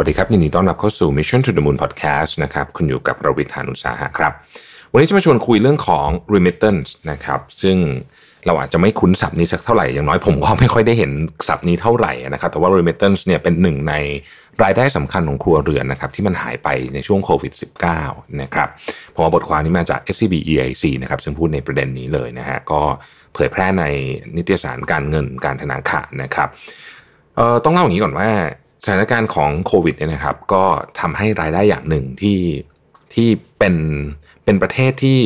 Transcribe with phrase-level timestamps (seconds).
[0.00, 4.32] วัสดีครับยินดีต้อนรับเข้าสู่ Mission to the Moon Podcast นะครับคุณอยู่กับรวิทยานุสาหะครับ
[4.92, 7.76] วันนี้จะมาชวนคุยเรื่องของ remittance นะครับ ซึ่ง
[8.46, 11.12] เราอาจจะไม่คุ้นศัพท์นี้สักเท่าไหร่ อย่างน้อยผมก็ไม่ค่อยได้เห็น
[11.48, 13.94] ศัพท์นี้เท่าไหร่นะครับ แต่ว่า remittance เนี่ยเป็นหนึ่งใน
[14.62, 17.52] รายได้สำคัญของครัวเรือนนะครับที่มันหายไปในช่วงโควิด
[17.96, 18.68] -19 นะครับ
[19.14, 22.82] ผมเอาบทความนี้มาจาก SCB EIC นะครับซึ่งพูดในประเด็นนี้เลยนะฮะก็
[23.34, 23.84] เผยแพร่ใน
[24.36, 26.48] นิตยสารการเงินการธนาคารนะครับ
[27.36, 28.30] เอ่อต้องเล่าอย่างนี้ก่อนว่า
[28.86, 30.64] สถานการณ์ของโควิดเนี่ยนะครับ ก็
[31.00, 32.40] ทำให้รายได้อย่างหนึ่งที่
[33.14, 33.74] ที่เป็น
[34.44, 35.18] เป็นประเทศที่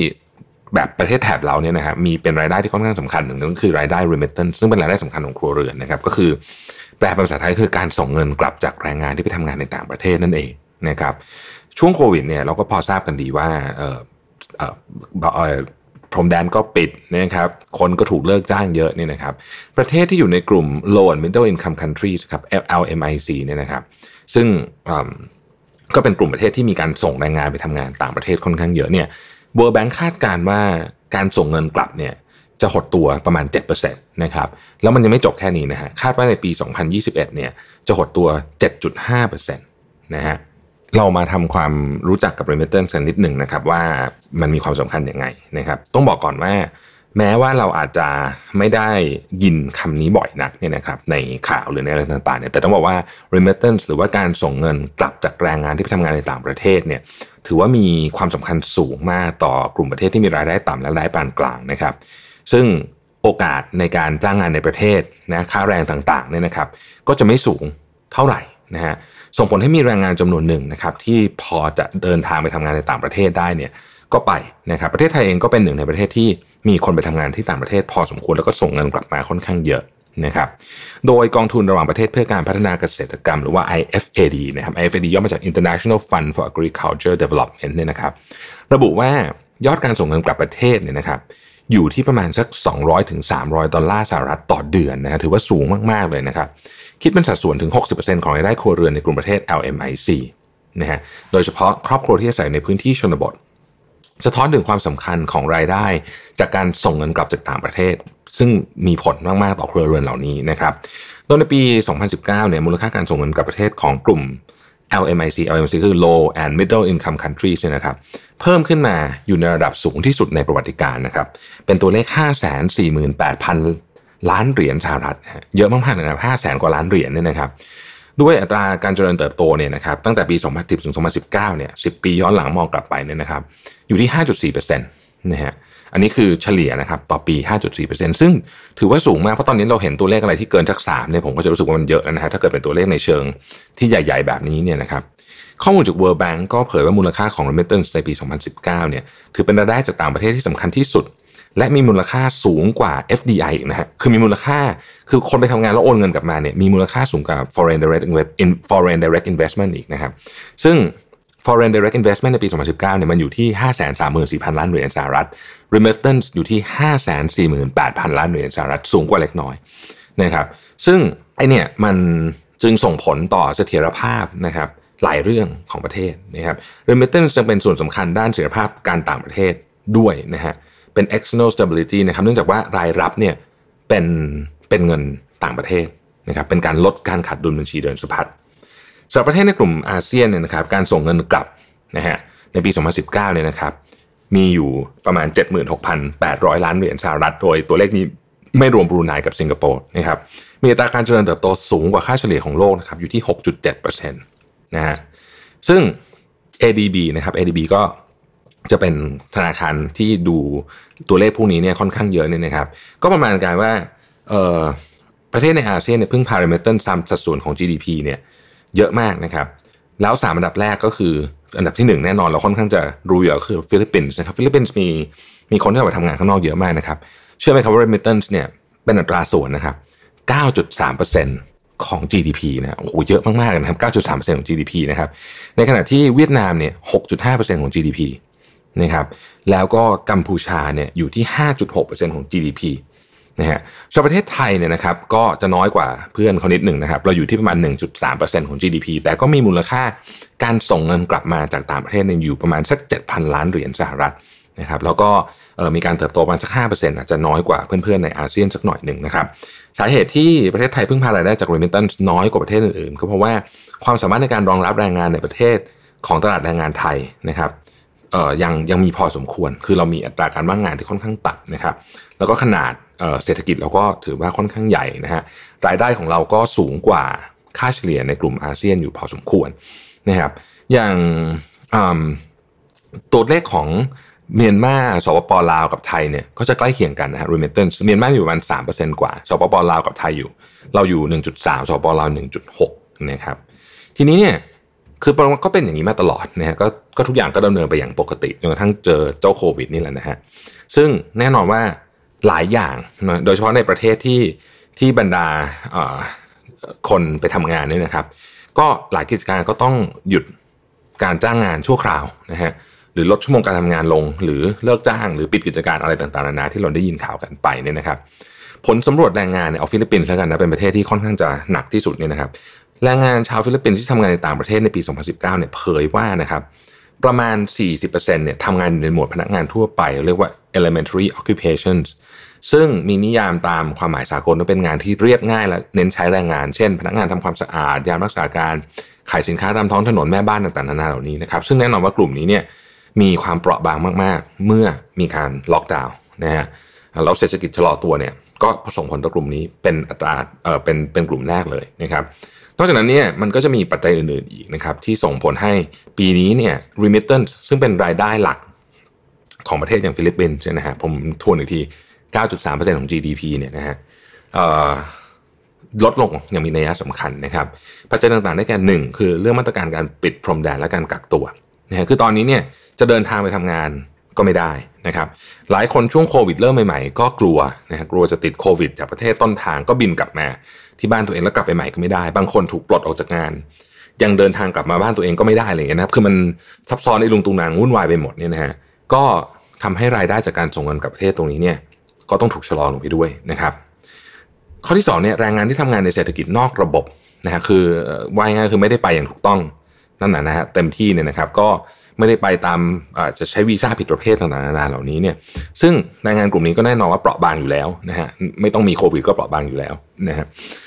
[0.75, 6.31] แบบประเทศแถบเราเนี่ยนะครับมีเป็นรายได้ที่ค่อนข้างสำคัญหนึ่งก็คือรายได้ remittance ซึ่งเป็นรายได้สำคัญของครัวเรือนนะครับก็คือ
[6.99, 10.51] แปลเป็นภาษาไทยคือการส่งเงินกลับจากแรงงานที่ไปทำงานในต่างประเทศนั่นเอง
[10.89, 11.15] นะครับ
[11.79, 13.49] ช่วงโควิดเนี่ยเราก็พอทราบกันดีว่า
[16.13, 19.35] พรมแดนก็ปิดนะครับคนก็ถูกเลิกจ้างเยอะเนี่ยนะครับ
[19.77, 22.43] ประเทศที่อยู่ในกลุ่ม low and middle income countries ครับ
[22.81, 23.83] LMIC เนี่ยนะครับ
[24.35, 24.47] ซึ่ง
[25.95, 29.07] ก็เป็นกลุ่มประเทศที่มีการส่งแรงงานไปทำงานต่างประเทศค่อนข้างเยอะเนี่ย
[29.59, 30.61] World Bank คาดการณ์ว่า
[31.15, 32.15] การส่งเงินกลับเนี่ย
[32.61, 33.45] จะหดตัวประมาณ
[33.85, 34.49] 7%นะครับ
[34.83, 36.51] แล้วมันยังไม่จบแค่นี้นะฮะคาดว่าในปี
[36.93, 37.51] 2021เนี่ย
[37.87, 38.29] จะหดตัว
[39.01, 40.37] 7.5%นะฮะ
[40.97, 41.73] เรามาทำความ
[42.09, 43.83] รู้จักกับ remittance กันนิดหนึ่งนะครับว่า
[44.41, 45.27] มันมีความสำคัญยังไง
[45.59, 46.55] นะครับ ต้องบอกก่อนว่า
[47.19, 48.09] แม้ว่าเราอาจจะ
[48.59, 48.91] ไม่ได้
[49.43, 51.15] ยินคำนี้บ่อยนักเนี่ยนะครับใน
[51.49, 52.97] ข่าวหรือในอะไรต่างๆเนี่ยแต่ต้องบอกว่า
[53.35, 57.01] remittance หรือว่าการส่งเงินกลับจากแรงงานที่ไปทำงานในต่างประเทศเนี่ย
[57.47, 61.95] ถือว่ามีความสำคัญสูงมากต่อกลุ่มประเทศที่มีรายได้ต่ำและรายได้ปานกลางนะครับ
[62.53, 62.67] ซึ่ง
[63.23, 65.01] โอกาสในการจ้างงานในประเทศ
[65.33, 66.69] นะค่าแรงต่างๆเนี่ยนะครับ
[67.09, 67.63] ก็จะไม่สูง
[68.13, 68.41] เท่าไหร่
[68.75, 68.95] นะฮะ
[69.39, 73.71] ส่งผลให้มีแรงงานจำนวนหนึ่งนะครับที่พอจะเดินทางไปทำงานในต่างประเทศได้เนี่ย
[74.13, 74.33] ก็ไป
[74.73, 76.29] นะครับประเทศไทยเองก็เป็นหนึ่งในประเทศที่
[76.69, 79.83] มีคนไปทำงานที่ต่างประเทศ พอสมควรแล้วก็ส่งเงินกลับมาค่อนข้างเยอะ
[80.27, 80.49] นะครับ
[81.07, 88.13] โดยกองทุนระหว่างประเทศเพื่อการพัฒนาเกษตรกรรมหรือว่า IFAD นะครับ IFAD ย่อมาจาก International Fund for Agriculture Development เนี่ยนะครับ
[88.75, 89.11] ระบุว่า
[89.67, 91.21] ยอดการส่งเงินกลับประเทศเนี่ยนะครับ
[91.73, 92.49] อยู่ที่ประมาณสัก
[92.79, 96.49] 200ถึง300 ดอลลาร์สหรัฐต่อเดือนนะฮะถือว่าสูงมาก ๆ เลยนะครับ
[97.03, 100.09] คิดเป็นสัดส่วนถึง 60%ของรายได้ครัวเรือนในกลุ่มประเทศ LMIC
[100.81, 101.01] นะฮะ
[101.33, 103.35] โดยเฉพาะครอบครัวที่อาศัยในพื้นที่ชนบท
[104.27, 105.87] สะท้อนถึงความสำคัญของรายได้
[106.39, 107.95] จากการส่งเงินกลับจากต่างประเทศ
[108.39, 108.51] ซึ่ง
[108.87, 110.73] มีผลมาก ๆ ต่อครัวเรือนเหล่านี้นะครับ
[111.27, 111.61] โดยในปี
[112.01, 114.23] 2019 เนี่ยมูลค่าการส่งเงินกลับประเทศของกลุ่ม
[115.03, 117.97] LMIC LMIC คือ low and middle income countries เนี่ยนะครับ
[118.41, 118.97] เพิ่มขึ้นมา
[119.27, 121.27] อยู่ในระดับสูงที่สุดในประวัติการนะครับ
[121.67, 122.07] เป็นตัวเลข
[122.81, 123.90] 548,000
[124.31, 125.17] ล้านเหรียญสหรัฐ
[125.57, 127.51] เยอะมากๆเลยนะ5แสนกว่าล้านเหรียญเนี่ยนะครับ
[128.21, 133.43] ด้วยอัตราการเจริญเติบโตเนี่ยนะครับตั้งแต่ปี 2010 ถึง 2019 เนี่ย10 ปีย้อนหลังมองกลับไปเนี่ยนะครับ
[133.89, 134.09] อยู่ที่
[134.55, 135.55] 5.4%นะฮะ
[135.93, 137.37] อันนี้คือเฉลี่ยนะครับต่อปี
[137.79, 138.33] 5.4%ซึ่ง
[138.79, 143.25] ถือว่าสูงมาก เพราะตอนนี้เราเห็นตัวเลขอะไรที่เกินจาก3เนี่ยผมก็จะรู้สึกว่ามันเยอะแล้วนะฮะถ้าเกิดเป็นตัวเลขในเชิง
[143.79, 145.03] ที่ใหญ่ ๆ แบบนี้เนี่ยนะครับ
[145.63, 149.03] ข้อมูลจาก World Bank ก็เผยว่ามูลค่าของ remittance ในปี 2019 เนี่ย
[149.35, 151.05] ถือเป็นรายได้จากต่างประเทศที่สำคัญที่สุด
[151.59, 154.59] และมีมูลค่าสูงกว่า FDI อีกนะฮะ คือมีมูลค่า
[155.11, 158.05] คือคนไปทำงานแล้วโอนเงินกลับมาเนี่ย มีมูลค่าสูงกว่า foreign direct
[158.71, 160.13] foreign direct investment อีกนะครับ
[160.65, 160.77] ซึ่ง
[161.47, 163.49] foreign direct investment ในปี 2019 เนี่ยมันอยู่ที่
[164.39, 165.27] 534,000 ล้านเหรียญสหรัฐ
[165.75, 166.61] remittance อยู่ที่
[167.75, 169.55] 548,000 ล้านเหรียญสหรัฐ สูงกว่าเล็กน้อย
[170.23, 170.47] นะครับ
[170.87, 170.99] ซึ่ง
[171.37, 171.97] ไอเนี่ยมัน
[172.63, 174.69] จึงส่งผลต่อเสถียรภาพนะครับ
[175.05, 176.57] หลายเรื่องของประเทศนะครับ
[176.91, 179.53] remittance จึงเป็นส่วนสำคัญด้านเสถียรภาพการต่างประเทศ
[179.99, 180.55] ด้วยนะฮะ
[180.95, 183.35] เป็น external stability นะครับเนื่องจากว่ารายรับเนี่ย
[183.89, 184.05] เป็น
[184.69, 185.03] เป็นเงิน
[185.45, 185.87] ต่างประเทศ
[186.29, 188.29] นะครับเป็นการลดการขาดดุลบัญชีเดินสะพัด
[189.11, 191.47] สำหรับประเทศในกลุ่มอาเซียนเนี่ยนะครับการส่งเงินกลับ
[191.97, 192.17] นะฮะ
[192.53, 193.73] ในปี 2019เนี่ยนะครับ
[194.37, 194.71] มีอยู่
[195.07, 195.27] ประมาณ
[195.97, 198.05] 76,800 ล้านเหรียญสหรัฐโดยตัวเลขนี้
[198.59, 200.19] ไม่รวมบรูไนกับสิงคโปร์นะครับ
[200.63, 203.23] มีอัตราการเจริญเติบโตสูงกว่าค่าเฉลี่ยของโลกนะครับอยู่ที่
[203.67, 204.97] 6.7%นะฮะ
[205.69, 205.83] ซึ่ง
[206.63, 207.83] ADB นะครับ ADB ก็
[208.71, 208.95] จะเป็น
[209.35, 210.37] ธนาคารที่ดู
[211.09, 212.67] ตัวเลขพวกนี้เนี่ยค่อนข้างเยอะเนี่ยนะครับ
[213.03, 213.73] ก็ประมาณการว่า
[215.33, 218.19] ประเทศในอาเซียนเนี่ยพึ่งพา remittance ตามสัดส่วนของ GDP เนี่ย
[218.77, 219.47] เยอะมากนะครับ
[220.03, 221.15] แล้วสามอันดับแรกก็คือ
[221.59, 222.81] อันดับที่หนึ่งแน่นอนเราค่อนข้างจะ
[223.11, 224.89] รู้อยู่คือฟิลิปปินส์นะครับฟิลิปปินส์มี
[225.53, 226.99] มีคนที่ออกไปทำงานข้างนอกเยอะมากนะครับ
[227.41, 228.47] เชื่อไหมครับว่า remittance เนี่ย
[228.85, 229.75] เป็นอัตราส่วนนะครับ
[230.35, 235.09] 9.3%ของ GDP นะโอ้โหเยอะมากๆนะครับ 9.3%ของ GDP นะครับ
[235.57, 236.73] ในขณะที่เวียดนามเนี่ย
[237.13, 238.01] 6.5%ของ GDP
[238.83, 239.07] นะครับ
[239.51, 241.25] แล้วก็กัมพูชาเนี่ยอยู่ที่
[241.71, 242.61] 5.6%ของ GDP
[243.41, 243.61] นะฮะ
[243.93, 247.57] ส่วนประเทศไทยเนี่ยนะครับก็จะน้อยกว่าเพื่อนเขานิดหนึ่งนะครับเราอยู่ที่ประมาณ
[248.03, 249.83] 1.3%ของ GDP แต่ก็มีมูลค่า
[250.45, 254.15] การส่งเงินกลับมาจากต่างประเทศอยู่ประมาณสัก 7,000 ล้านเหรียญสหรัฐ
[254.61, 255.11] นะครับแล้วก็
[255.77, 259.27] มีการเติบโตประมาณสัก 5%อาจจะน้อยกว่าเพื่อนๆในอาเซียนสักหน่อยหนึ่งนะครับ
[259.79, 263.33] สาเหตุที่ประเทศไทยพึ่งพารายได้จาก remittance น้อยกว่าประเทศอื่นๆก็เพราะว่า
[263.85, 265.59] ความสามารถในการรองรับแรงงานในประเทศ
[266.07, 266.97] ของตลาดแรงงานไทย
[267.29, 267.51] นะครับ
[268.43, 271.75] ยังยังมีพอสมควร คือเรามีอัตราการว่างงานที่ค่อนข้างต่ำนะครับ
[272.19, 272.73] แล้วก็ขนาด
[273.25, 275.23] เศรษฐกิจเราก็ถือว่าค่อนข้างใหญ่นะฮะ
[275.67, 277.05] รายได้ของเราก็สูงกว่า
[277.59, 279.49] ค่าเฉลี่ยในกลุ่มอาเซียนอยู่พอสมควร
[280.09, 280.33] นะครับ
[280.73, 280.95] อย่าง
[283.13, 283.69] ตัวเลขของ
[284.37, 288.41] เมียนมาสปปลาวกับไทยเนี่ยก็จะใกล้เคียงกันนะฮะ remittance เมียนมาอยู่ประมาณ
[288.71, 290.31] 3%กว่าสปปลาวกับไทยอยู่
[290.75, 291.03] เราอยู่
[291.37, 292.09] 1.3สปปลาว
[292.59, 293.37] 1.6นะครับ
[293.97, 294.35] ทีนี้เนี่ย
[295.03, 295.15] คือ
[295.45, 296.67] ก็เป็นอย่างนี้มาตลอดนะฮะก็
[296.97, 300.17] ก็ทุกอย่างก็ดำเนินไปอย่างปกติจนกระทั่งเจอเจ้าโควิดนี่แหละนะฮะ
[300.77, 300.89] ซึ่ง
[301.19, 301.61] แน่นอนว่า
[302.27, 302.77] หลายอย่าง
[303.25, 304.21] โดยเฉพาะในประเทศที่
[304.79, 305.27] ที่บรรดา
[306.89, 308.05] คนไปทำงานเนี่ยนะครับ
[308.59, 309.75] ก็หลายกิจการก็ต้อง
[310.11, 310.25] หยุด
[311.05, 312.53] การจ้างงานชั่วคราวนะฮะ
[312.95, 317.99] หรือลดชั่วโมงการทำงานลง หรือเลิกจ้าง หรือปิดกิจการอะไรต่างๆนานาที่เราได้ยินข่าวกันไปเนี่ยนะครับ
[318.67, 322.31] ผลสำรวจแรงงานในเอ่อฟิลิปปินส์แล้วกันนะเป็นประเทศที่ค่อนข้างจะหนักที่สุดเนี่ยนะครับ
[322.85, 326.43] แรงงานชาวฟิลิปปินส์ที่ทำงานในต่างประเทศในปี 2019 เนี่ยเผยว่านะครับ
[327.05, 327.37] ประมาณ
[327.79, 331.87] 40%เนี่ยทำงานในหมวดพนักงานทั่วไป เรียกว่า elementary occupations
[332.53, 338.55] ซึ่งมีนิยามตามความหมายสากลว่าเป็นงานที่เรียบง่ายและเน้นใช้แรงงาน เช่น พนักงานทำความสะอาด ยามรักษาการ
[339.11, 342.43] ขายสินค้าตามท้องถนนแม่บ้านต่างๆนานาเหล่านี้นะครับซึ่งแน่นอนว่ากลุ่มนี้เนี่ย
[343.03, 344.67] มีความเปราะบางมากๆ เมื่อ
[345.01, 345.95] มีการล็อกดาวน์
[346.25, 346.47] นะฮะ
[347.05, 350.15] แล้วเศรษฐกิจชะลอตัวเนี่ย ก็ส่งผลต่อกลุ่มนี้เป็นอัตรา
[350.45, 352.05] เออเป็นเป็นกลุ่มแรกเลยนะครับ
[352.57, 355.53] นอกจากนั้นเนี่ยมันก็จะมีปัจจัยอื่นๆอีกนะครับที่ส่งผลให้
[355.99, 358.39] ปีนี้เนี่ย remittance ซึ่งเป็นรายได้หลัก
[359.49, 360.93] ของประเทศอย่างฟิลิปปินส์นะฮะผม
[361.23, 361.61] ทวนอีกที
[362.25, 363.77] 9.3%ของ GDP เนี่ยนะฮะ
[365.85, 367.47] ลดลงอย่างมีนัยสำคัญนะครับ
[367.91, 371.25] ปัจจัยต่างๆได้แก่หนึ่งคือเรื่องมาตรการการปิดพรมแดนและการกักตัว
[371.71, 372.43] นะฮะคือตอนนี้เนี่ย
[372.81, 373.71] จะเดินทางไปทำงาน
[374.17, 374.53] ก็ไม่ได้
[374.87, 375.09] นะครับ
[375.53, 377.39] หลายคนช่วงโควิดเริ่มใหม่ๆ ก็กลัว
[377.71, 380.27] นะฮะกลัวจะติดโควิด จากประเทศต้นทางก็บินกลับมา
[380.79, 383.33] ที่บ้านตัวเองแล้วกลับไปใหม่ก็ไม่ได้ บางคนถูกปลดออกจากงาน
[384.03, 386.15] ยังเดินทางกลับมาบ้านตัวเองก็ไม่ได้อะไรเงี้ยนะครับคือมัน
[386.71, 388.53] ซับซ้อนในลุงตุงนางวุ่นวายไปหมดเนี่ยนะฮะ
[388.95, 389.03] ก็
[389.63, 391.57] ทำให้รายได้จากการส่งเงินกลับประเทศตรงนี้เนี่ย
[392.11, 393.53] ก็ต้องถูกชะลอลงไปด้วยนะครับ
[394.65, 396.85] ข้อที่2เนี่ยแรงงานที่ทำงานในเศรษฐกิจนอกระบบ
[397.25, 397.65] นะฮะคือ
[398.19, 399.39] ว่ายง่ายคือไม่ได้ไปอย่างถูกต้อง
[400.01, 401.49] นั่นแหละนะฮะเต็มที่เนี่ยนะครับก็
[402.01, 402.61] ไม่ได้ไปตาม
[402.99, 405.15] อาจจะใช้วีซ่าผิดประเภทต่างๆนานาเหล่านี้เนี่ย
[405.63, 405.73] ซึ่ง
[406.05, 408.09] แรงงานกลุ่มนี้ก็แน่นอนว่าเปราะบางอยู่แล้วนะฮะ
[408.41, 409.75] ไม่ต้องมีโควิดก็เปราะบางอยู่แล้ว
[410.09, 410.27] นะฮะ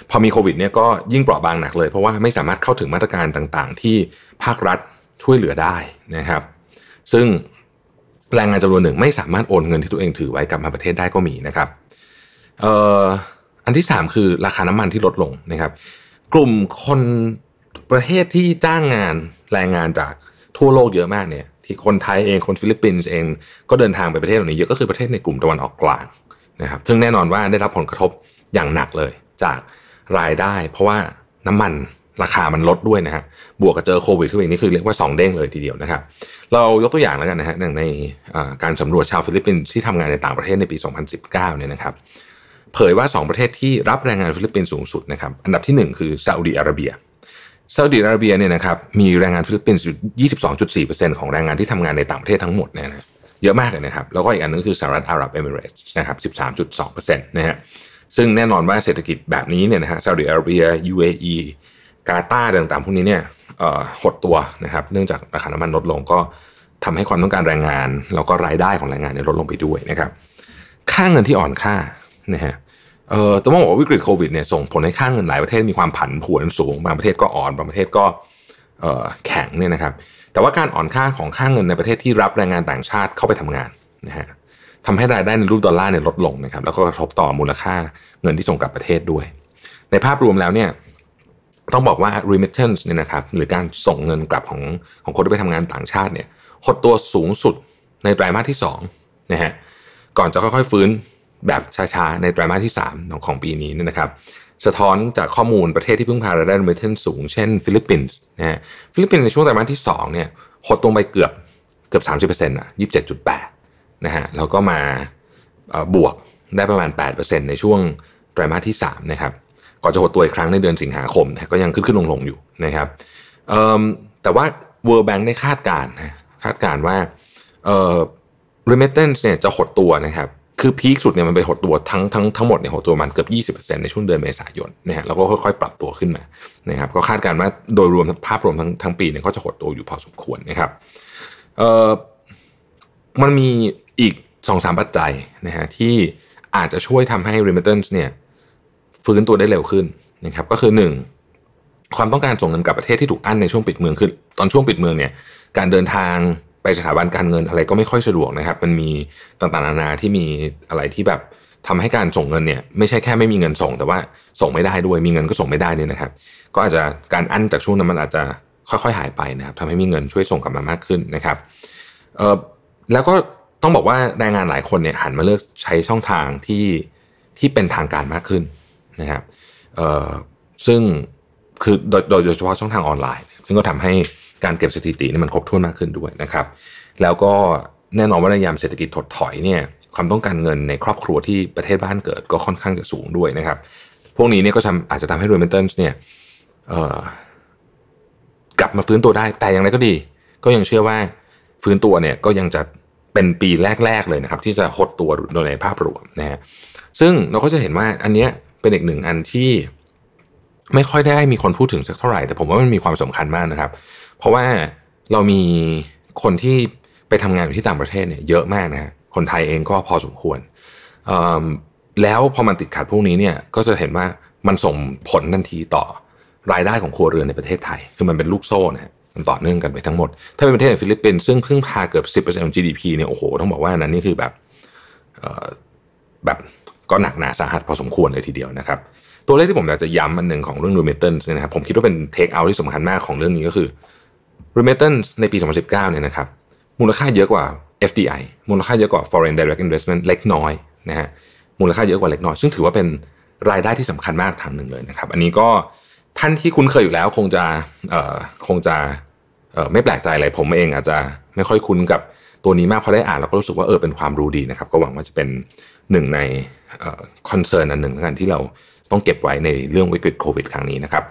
[0.10, 3.96] พอมีโควิดเนี่ยก็ยิ่งเปราะบางหนักเลย เพราะว่าไม่สามารถเข้าถึงมาตรการต่างๆ ที่
[4.44, 4.80] ภาครัฐ
[5.24, 5.76] ช่วยเหลือได้
[6.18, 6.42] นะครับ
[7.14, 7.26] ซึ่ง
[8.36, 11.68] แรงงานจำนวนหนึ่งไม่สามารถโอนเงินที่ตัวเองถือไว้กลับมาประเทศได้ก็มีนะครับ
[12.62, 13.04] เอ่อ
[13.66, 15.72] อันที่สามคือราคาน้ำมันที่ลดลงนะครับ
[16.34, 16.52] กลุ่ม
[16.84, 17.02] คน
[17.92, 19.16] ประเทศที่จ้างงาน
[19.54, 20.14] แรงงานจาก
[20.58, 23.26] ทั่วโลกเยอะมากเนี่ย ที่คนไทยเองคนฟิลิปปินส์เอง
[23.70, 26.06] ก็เดินทางไปประเทศเหล่านี้เยอะก็คือประเทศในกลุ่มตะวันออกกลาง
[26.62, 28.10] นะครับซึ่งแน่นอนว่าได้รับผลกระทบ
[28.54, 29.12] อย่างหนักเลย
[29.44, 29.60] จาก
[30.20, 30.98] รายได้ เพราะว่า
[31.48, 31.74] น้ำมัน
[32.24, 33.24] ราคามันลดด้วยนะฮะ
[33.62, 36.02] บวกกับเจอโควิดขึ้นอีกนี่คือเรียกว่า 2 เด้งเลยทีเดียวนะครับ
[36.54, 37.84] เรายกตัวอย่างแล้วกันนะฮะใน
[38.64, 40.78] การสำรวจชาวฟิลิปปินส์ที่ทำงานในต่างประเทศในปี
[41.18, 41.94] 2019เนี่ยนะครับ
[42.74, 46.92] เผยว่า 2 ประเทศที่รับแรงงานฟิลิปปินส์สูงสุดนะครับอันดับที่ 1 คือซาอุดีอาระเบีย
[47.76, 49.96] ซาอุดิอาระเบียเนี่ยนะครับมีแรงงานฟิลิปปินส์อยู่
[50.88, 53.06] 22.4%ของแรงงานที่ทำงานในต่างประเทศทั้งหมดเนี่ยนะ
[53.44, 56.18] เยอะมากเลยนะครับ แล้วก็อีกอันนึงคือสหรัฐอาหรับเอมิเรตส์นะครับ
[56.78, 57.56] 13.2%นะฮะ
[58.16, 60.64] ซึ่งแน่นอนว่าเศรษฐกิจแบบนี้เนี่ยนะฮะซาอุดิอาระเบีย
[60.94, 61.36] UAE
[62.08, 63.22] กาตาร์ต่างๆ พวกนี้เนี่ย
[64.02, 66.20] หดตัวนะครับเนื่องจากราคาน้ำมันลดลงก็
[66.86, 70.10] ทำให้ความต้องการแรงงาน แล้วก็รายได้ของแรงงานเนี่ยลดลงไปด้วยนะครับ
[70.92, 71.76] ค่าเงินที่อ่อนค่า
[72.34, 72.54] นะฮะ
[73.12, 78.06] เออจะบอกว่าวิกฤตโควิดเนี่ยส่งผลให้ค่าเงินหลายประเทศมีความผันผวนสูงบางประเทศก็อ่อนบางประเทศก็
[78.82, 79.94] เออแข็งเนี่ยนะครับ
[80.34, 83.70] แต่ว่าการอ่อนค่าของค่าเงินในประเทศที่รับแรงงานต่างชาติเข้าไปทำงาน
[84.08, 84.28] นะฮะ
[84.86, 87.76] ทำให้รายได้ในรูปดอลลาร์เนี่ยลดลงนะครับ แล้วก็กระทบต่อมูลค่า
[88.24, 89.26] เงินที่ส่งกลับประเทศด้วย
[89.92, 90.70] ในภาพรวมแล้วเนี่ย
[91.74, 94.62] ต้องบอกว่า remittance เนี่ยนะครับหรือการส่งเงินกลับของ
[95.04, 96.28] ของคนที่ไปทำงานต่างชาติเนี่ย
[96.66, 97.56] หดตัวสูงสุด
[98.04, 98.58] ในไตรมาสที่
[98.96, 99.52] 2นะฮะ
[100.18, 100.90] ก่อนจะค่อยๆฟื้น
[101.48, 104.10] แบบช้าๆ ในไตรมาสที่3ของของปีนี้นะครับ
[104.66, 108.58] สะท้อนจากข้อมูลประเทศที่พึ่งพารายได้ remittance สูง เช่นฟิลิปปินส์นะฮะ
[108.94, 110.28] ฟิลิปปินส์ในช่วงไตรมาสที่2เนี่ย
[110.68, 111.32] หดลงไปเกือบ
[111.90, 112.68] เกือบ 30%อะ
[113.36, 114.80] 27.8นะฮะแล้วก็มา
[115.96, 116.14] บวก
[116.56, 117.80] ได้ประมาณ 8%ในช่วง
[118.34, 119.32] ไตรมาสที่3นะครับ
[119.84, 122.88] ก่อนจะหดตัวอีกครั้งในเดือนสิงหาคมก็ยังขึ้นขึ้นลงลงอยู่นะครับ
[124.24, 124.46] แต่ว่า
[124.88, 125.92] World Bank ได้คาดการณ์
[126.44, 126.98] คาดการณ์ว่า
[127.66, 127.96] เอ่อ
[128.72, 130.30] remittance เนี่ยจะหดตัวนะครับ
[130.60, 136.24] คือพีคสุดเนี่ยมันไปหดตัวทั้งทั้งทั้งหมดเนี่ยหดตัวมันเกือบ 20%ในช่วงเดือนเมษายนนะฮะแล้วก็ค่อยๆ ปรับตัวขึ้นมา
[136.70, 140.70] นะครับก็คาดการณ์ว่าโดยรวมภาพรวมทั้งทั้งปีเนี่ยก็จะหดตัวอยู่พอสมควรนะครับ
[141.58, 141.90] เอ่อ
[143.22, 143.50] มันมี
[144.02, 144.14] อีก
[144.48, 145.12] สองสามปัจจัย
[145.48, 145.94] นะฮะที่
[146.56, 148.10] อาจจะช่วยทำให้ remittance เนี่ย
[149.06, 149.86] ฟื้นตัวได้เร็วขึ้น
[150.26, 150.94] นะครับก็คือหนึ่ง
[151.98, 155.12] ความต้องการส่งเงินกลับประเทศที่ถูกอั้นในช่วงปิดเมืองคือตอนช่วงปิดเมืองเนี่ย
[155.58, 156.16] การเดินทาง
[156.64, 158.90] ไปสถาบันการเงินอะไรก็ไม่ค่อยสะดวกนะครับ มันมี
[159.40, 160.26] ต่างๆนานาที่มี
[160.70, 161.20] อะไรที่แบบ
[161.68, 163.98] ทำให้การส่งเงินเนี่ยไม่ใช่แค่ไม่มีเงินส่ง แต่ว่า
[164.42, 166.12] ส่งไม่ได้ด้วยมีเงินก็ส่งไม่ได้เนี่ยนะครับ
[166.56, 166.82] ก็อาจจะ
[167.14, 168.24] การอั้นจากช่วงนั้นมันอาจจะ
[168.70, 171.38] ค่อยๆ หายไปนะครับทำให้มีเงินช่วยส่งกลับมามากขึ้นนะครับ
[172.18, 172.36] เออ
[172.94, 173.14] แล้วก็
[173.62, 176.66] ต้องบอกว่าแรงงานหลายคนเนี่ยหันมาเลือกใช้ช่องทางที่
[177.40, 178.44] ที่เป็นทางการมากขึ้น
[179.02, 179.22] นะครับ
[179.76, 180.08] เออ
[180.68, 180.82] ซึ่ง
[181.64, 183.94] คือโดยโดยเฉพาะช่องทางออนไลน์ ซึ่งก็ทำให้
[184.46, 186.46] การเก็บสถิตินี่มันครบถ้วนมากขึ้นด้วยนะครับ
[187.02, 187.34] แล้วก็
[187.98, 189.62] แน่นอนว่าในยามเศรษฐกิจถดถอยเนี่ย
[189.96, 193.58] ความต้องการเงินในครอบครัวที่ประเทศบ้านเกิดก็ค่อนข้างจะสูงด้วยนะครับ
[194.18, 195.94] พวกนี้เนี่ยก็อาจจะทำให้ remittance เนี่ย
[198.60, 199.94] กลับมาฟื้นตัวได้แต่อย่างไรก็ดี
[200.44, 200.98] ก็ยังเชื่อว่า
[201.64, 202.62] ฟื้นตัวเนี่ยก็ยังจะ
[203.14, 203.50] เป็นปี
[203.86, 206.38] แรก ๆ เลยนะครับ ที่จะหดตัวโดยในภาพรวมนะฮะ
[207.00, 208.30] ซึ่งเราก็จะเห็นว่าอันเนี้ย
[208.62, 209.52] เป็นอีกหนึ่งอันที่
[210.76, 213.72] ไม่ค่อยได้มีคนพูดถึงสักเท่าไหร่ แต่ผมว่ามันมีความสำคัญมากนะครับ
[214.24, 214.46] เพราะว่า
[215.12, 215.42] เรามี
[216.24, 216.58] คนที่
[217.10, 220.40] ไปทำงานอยู่ที่ต่างประเทศเนี่ยเยอะมากนะฮะคนไทยเองก็พอสมควร
[222.04, 224.06] แล้วพอมันติดขัดพวกนี้เนี่ยก็จะเห็นว่า
[224.48, 224.76] มันส่ง
[225.10, 225.84] ผลทันทีต่อ
[226.54, 234.32] รายได้ของครัวเรือนในประเทศไทย คือมันเป็นลูกโซ่นะมันต่อเนื่องกันไปทั้งหมด ถ้าเป็นประเทศอย่างฟิลิปปินส์ซึ่งพึ่งพาเกือบ 10%ของ GDP เนี่ยโอ้โหต้องบอกว่านั้นนี่คือแบบ
[236.26, 236.38] แบบ
[236.92, 238.80] ก็หนักหนาสาหัสพอสมควรเลยทีเดียวนะครับ
[239.28, 243.68] ตัวเลขที่ผมอยากจะย้ำอันหนึ่งของเรื่อง remittance นะครับผมคิดว่าเป็น take out ที่สำคัญมากของเรื่องนี้ก็คือ
[244.58, 246.28] remittance ในปี 2019 เนี่ยนะครับ
[246.80, 247.46] มูลค่าเยอะกว่า
[247.90, 250.52] FDI มูลค่าเยอะกว่า foreign direct investment เล็กน้อย
[250.90, 251.08] นะฮะ
[251.62, 252.88] มูลค่าเยอะกว่าเล็กน้อย ซึ่งถือว่าเป็น
[253.52, 255.48] รายได้ที่สำคัญมากทางหนึ่งเลยนะครับ อันนี้ก็
[256.20, 257.44] ท่านที่คุ้นเคยอยู่แล้วคงจะ
[257.92, 258.16] เอ่อ
[258.48, 258.76] คงจะ
[259.54, 260.98] เอ่อไม่แปลกใจอะไรผมเองอาจจะ
[261.36, 262.02] ไม่ค่อยคุ้นกับ
[262.44, 265.28] ตัวนี้มากพอได้อ่านแล้วก็รู้สึกว่าเออเป็นความรู้ดีนะครับ ก็หวังว่าจะเป็น
[265.92, 266.20] หนึ่งใน
[267.30, 268.40] คอนเซิร์นอันหนึ่งกันที่เรา
[268.92, 271.04] ต้องเก็บไว้ในเรื่องวิกฤตโควิดครั้งนี้นะครับ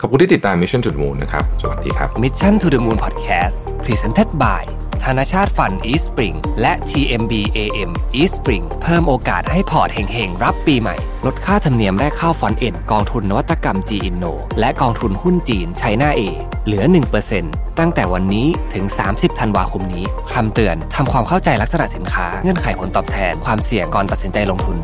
[0.00, 4.64] ขอบคุณที่ติดตาม Mission to the Moon นะครับ สวัสดีครับ Mission to the Moon Podcast Presented by
[5.04, 10.96] ธนชาติฟัน East Spring และ TMB AM East Spring เพิ่มโอกาสให้พอร์ตเฮงๆ รับปีใหม่
[11.26, 16.20] ลดค่าธรรมเนียมแรกเข้าฟอนเอ็นกองทุนนวัตกรรม G Inno และกองทุนหุ้นจีนไชน่าเอ
[16.66, 16.84] เหลือ
[17.32, 18.84] 1%ตั้งแต่วันนี้ถึง
[19.14, 24.76] 30 ธันวาคมนี้คำเตือนทำความเข้าใจลักษณะสินค้าเงื่อนไขผลตอบแทนความเสี่ยงก่อนตัดสินใจลงทุน